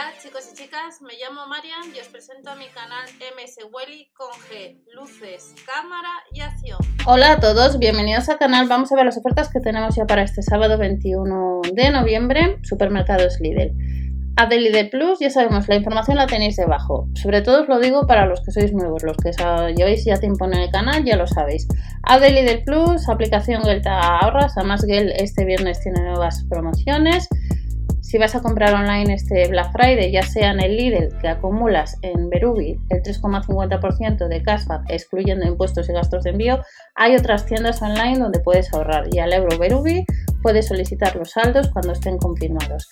[0.00, 3.04] Hola chicos y chicas, me llamo Marian y os presento a mi canal
[3.36, 6.78] MS Welly con G, luces, cámara y acción.
[7.04, 8.66] Hola a todos, bienvenidos al canal.
[8.66, 13.40] Vamos a ver las ofertas que tenemos ya para este sábado 21 de noviembre, Supermercados
[13.40, 13.76] Lidl.
[14.36, 17.06] A de Lidl Plus, ya sabemos, la información la tenéis debajo.
[17.12, 19.32] Sobre todo os lo digo para los que sois nuevos, los que
[19.76, 21.68] lleváis ya tiempo en el canal, ya lo sabéis.
[22.04, 27.28] A de Lidl Plus, aplicación Gelta Ahorras, además Gel este viernes tiene nuevas promociones.
[28.10, 31.96] Si vas a comprar online este Black Friday, ya sea en el Lidl que acumulas
[32.02, 36.60] en Berubi el 3,50% de cashback excluyendo impuestos y gastos de envío,
[36.96, 40.04] hay otras tiendas online donde puedes ahorrar y al euro Berubi
[40.42, 42.88] puedes solicitar los saldos cuando estén confirmados.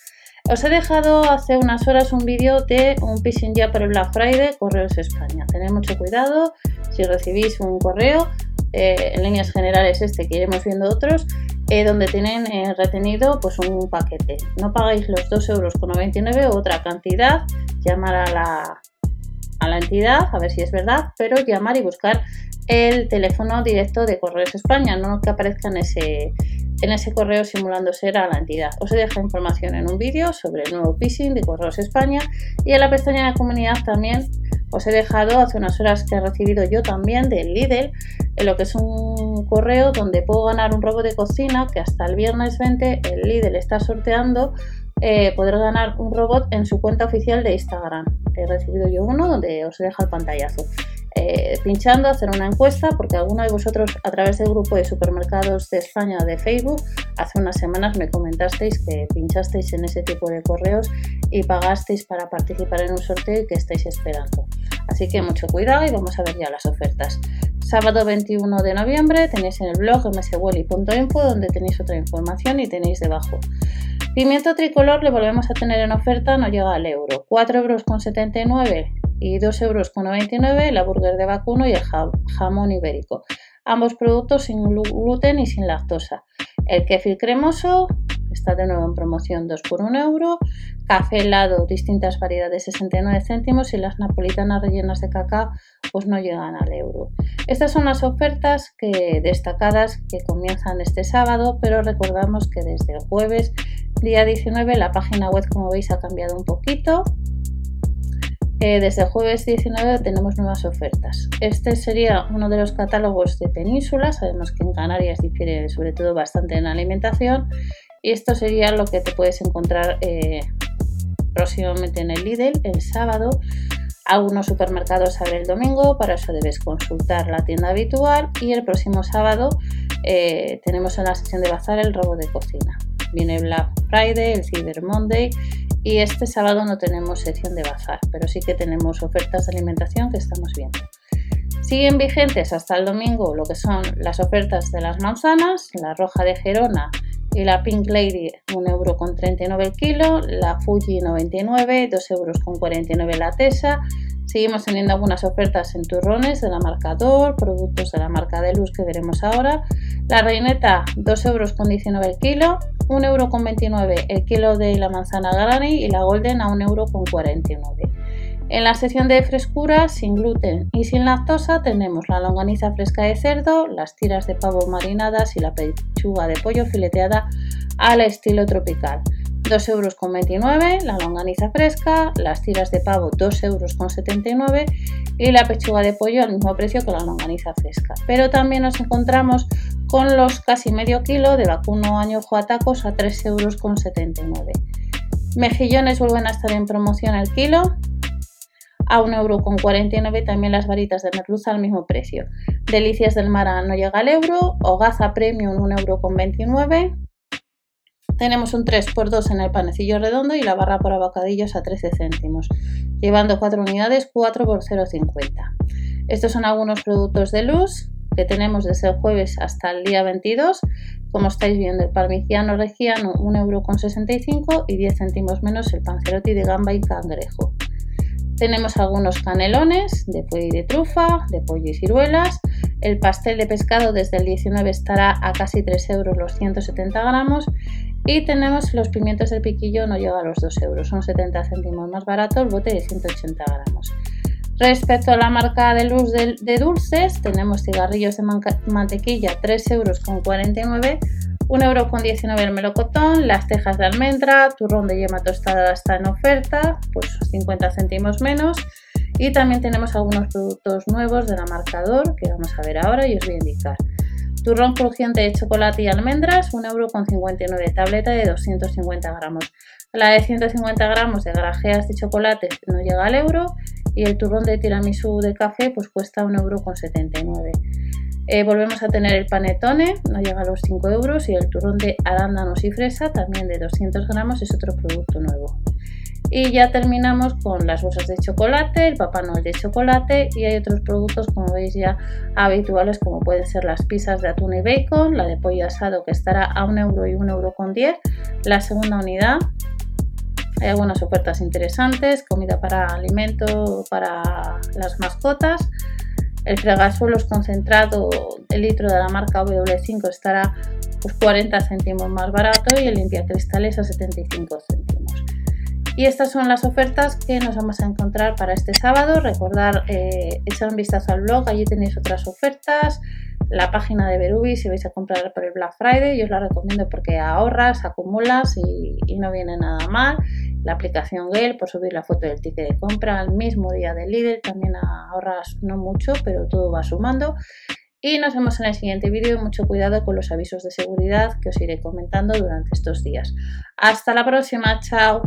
[0.48, 4.12] Os he dejado hace unas horas un vídeo de un phishing ya para el Black
[4.12, 5.46] Friday, Correos España.
[5.48, 6.54] Tened mucho cuidado
[6.92, 8.28] si recibís un correo,
[8.72, 11.26] eh, en líneas generales este que iremos viendo otros,
[11.70, 14.36] eh, donde tienen eh, retenido pues un paquete.
[14.60, 17.42] No pagáis los 2,99 euros o otra cantidad,
[17.80, 18.80] llamar a la,
[19.60, 22.22] a la entidad, a ver si es verdad, pero llamar y buscar
[22.68, 26.34] el teléfono directo de Correos España, no que aparezca en ese,
[26.82, 28.70] en ese correo simulando ser a la entidad.
[28.80, 32.20] Os he dejado información en un vídeo sobre el nuevo phishing de Correos España
[32.64, 34.28] y en la pestaña de comunidad también
[34.70, 37.90] os he dejado hace unas horas que he recibido yo también del Lidl,
[38.38, 42.06] en lo que es un correo donde puedo ganar un robot de cocina que hasta
[42.06, 44.54] el viernes 20 el Lidl está sorteando
[45.00, 48.06] eh, poder ganar un robot en su cuenta oficial de Instagram.
[48.34, 50.64] He recibido yo uno donde os he dejado el pantallazo.
[51.14, 55.68] Eh, pinchando, hacer una encuesta, porque alguno de vosotros a través del grupo de supermercados
[55.70, 56.80] de España de Facebook,
[57.16, 60.88] hace unas semanas me comentasteis que pinchasteis en ese tipo de correos
[61.30, 64.46] y pagasteis para participar en un sorteo y que estáis esperando.
[64.88, 67.18] Así que mucho cuidado y vamos a ver ya las ofertas.
[67.68, 72.98] Sábado 21 de noviembre tenéis en el blog mswelly.info donde tenéis otra información y tenéis
[72.98, 73.38] debajo.
[74.14, 77.26] Pimiento tricolor le volvemos a tener en oferta, no llega al euro.
[77.28, 77.84] 4,79 euros
[79.20, 81.82] y 2,99 euros la burger de vacuno y el
[82.38, 83.24] jamón ibérico.
[83.66, 86.24] Ambos productos sin gluten y sin lactosa.
[86.66, 87.88] El kefir cremoso
[88.32, 90.38] está de nuevo en promoción 2 por 1 euro.
[90.86, 95.50] Café helado, distintas variedades 69 céntimos y las napolitanas rellenas de cacao
[95.92, 97.10] pues no llegan al euro.
[97.46, 103.00] Estas son las ofertas que, destacadas que comienzan este sábado, pero recordamos que desde el
[103.08, 103.52] jueves
[104.00, 107.02] día 19 la página web como veis ha cambiado un poquito
[108.60, 111.28] eh, desde el jueves 19 tenemos nuevas ofertas.
[111.40, 114.12] Este sería uno de los catálogos de Península.
[114.12, 117.48] Sabemos que en Canarias difiere sobre todo bastante en alimentación.
[118.02, 120.40] Y esto sería lo que te puedes encontrar eh,
[121.34, 123.30] próximamente en el Lidl el sábado.
[124.08, 128.30] Algunos supermercados abren el domingo, para eso debes consultar la tienda habitual.
[128.40, 129.50] Y el próximo sábado
[130.02, 132.78] eh, tenemos en la sección de bazar el robo de cocina.
[133.12, 135.28] Viene Black Friday, el Cyber Monday
[135.82, 140.10] y este sábado no tenemos sección de bazar, pero sí que tenemos ofertas de alimentación
[140.10, 140.78] que estamos viendo.
[141.62, 146.24] Siguen vigentes hasta el domingo lo que son las ofertas de las manzanas, la roja
[146.24, 146.90] de Gerona
[147.34, 153.80] y la Pink Lady 1,39€ el kilo, la Fuji 99, 2,49€ la Tesa,
[154.28, 158.52] Seguimos teniendo algunas ofertas en turrones de la marca Dor, productos de la marca de
[158.76, 159.62] que veremos ahora.
[160.06, 161.54] La reineta 2,19 euros
[162.06, 162.58] el kilo,
[162.88, 166.84] 1,29 euro el kilo de la manzana granny y la golden a 1,49 euro.
[168.50, 173.14] En la sección de frescura, sin gluten y sin lactosa, tenemos la longaniza fresca de
[173.14, 177.28] cerdo, las tiras de pavo marinadas y la pechuga de pollo fileteada
[177.76, 179.02] al estilo tropical.
[179.42, 184.72] 2,29 euros la longaniza fresca, las tiras de pavo 2,79 euros
[185.18, 187.94] y la pechuga de pollo al mismo precio que la longaniza fresca.
[188.06, 189.46] Pero también nos encontramos
[189.88, 193.56] con los casi medio kilo de vacuno añojo a tacos a 3,79 euros.
[195.36, 197.76] Mejillones vuelven a estar en promoción al kilo
[198.88, 202.26] a 1,49 euro también las varitas de merluza al mismo precio.
[202.64, 207.08] Delicias del mar no llega al euro, Hogaza Premium 1,29 euro
[208.18, 212.48] tenemos un 3x2 en el panecillo redondo y la barra por abocadillos a 13 céntimos,
[213.00, 215.54] llevando 4 unidades 4 por 0,50.
[216.08, 220.60] Estos son algunos productos de luz que tenemos desde el jueves hasta el día 22.
[221.12, 226.72] Como estáis viendo, el parmigiano regiano 1,65€ y 10 céntimos menos el pancerotti de gamba
[226.72, 227.54] y cangrejo.
[228.38, 232.38] Tenemos algunos canelones de pollo y de trufa, de pollo y ciruelas.
[232.80, 237.46] El pastel de pescado desde el 19 estará a casi 3 euros los 170 gramos.
[238.06, 241.90] Y tenemos los pimientos del piquillo, no llega a los 2 euros, son 70 céntimos
[241.90, 243.92] más barato el bote de 180 gramos.
[244.58, 248.24] Respecto a la marca de luz de, dulces, tenemos cigarrillos de
[248.66, 250.98] mantequilla 3 euros con 49
[251.48, 257.18] 1,19€ el melocotón, las tejas de almendra, turrón de yema tostada está en oferta, pues
[257.30, 258.58] 50 céntimos menos.
[259.18, 263.16] Y también tenemos algunos productos nuevos de la Marcador que vamos a ver ahora y
[263.16, 263.76] os voy a indicar.
[264.44, 269.52] Turrón crujiente de chocolate y almendras, 1,59€, tableta de 250 gramos.
[269.92, 273.46] La de 150 gramos de grajeas de chocolate no llega al euro
[273.94, 277.87] y el turrón de tiramisú de café pues cuesta 1,79€.
[278.30, 281.78] Eh, volvemos a tener el panetone, no llega a los 5 euros, y el turrón
[281.78, 285.58] de arándanos y fresa, también de 200 gramos, es otro producto nuevo.
[286.30, 290.58] Y ya terminamos con las bolsas de chocolate, el Papá Noel de chocolate y hay
[290.58, 291.96] otros productos como veis ya
[292.36, 296.10] habituales como pueden ser las pizzas de atún y bacon, la de pollo asado que
[296.10, 297.96] estará a 1 euro y 1 euro con 10,
[298.44, 299.38] la segunda unidad.
[300.60, 305.70] Hay algunas ofertas interesantes, comida para alimento para las mascotas.
[306.48, 308.08] El fregasuelos concentrado
[308.48, 310.54] el litro de la marca W5 estará
[311.02, 315.12] pues 40 céntimos más barato y el limpiacristales a 75 céntimos.
[315.94, 319.20] Y estas son las ofertas que nos vamos a encontrar para este sábado.
[319.20, 323.02] Recordar eh, echar un vistazo al blog, allí tenéis otras ofertas.
[323.50, 326.40] La página de Berubi si vais a comprar por el Black Friday, yo os la
[326.40, 330.16] recomiendo porque ahorras, acumulas y, y no viene nada mal.
[330.64, 334.10] La aplicación Gale por subir la foto del ticket de compra al mismo día del
[334.10, 337.34] líder también ahorras no mucho, pero todo va sumando.
[338.00, 339.40] Y nos vemos en el siguiente vídeo.
[339.40, 343.34] Mucho cuidado con los avisos de seguridad que os iré comentando durante estos días.
[343.76, 344.78] Hasta la próxima.
[344.80, 345.22] Chao.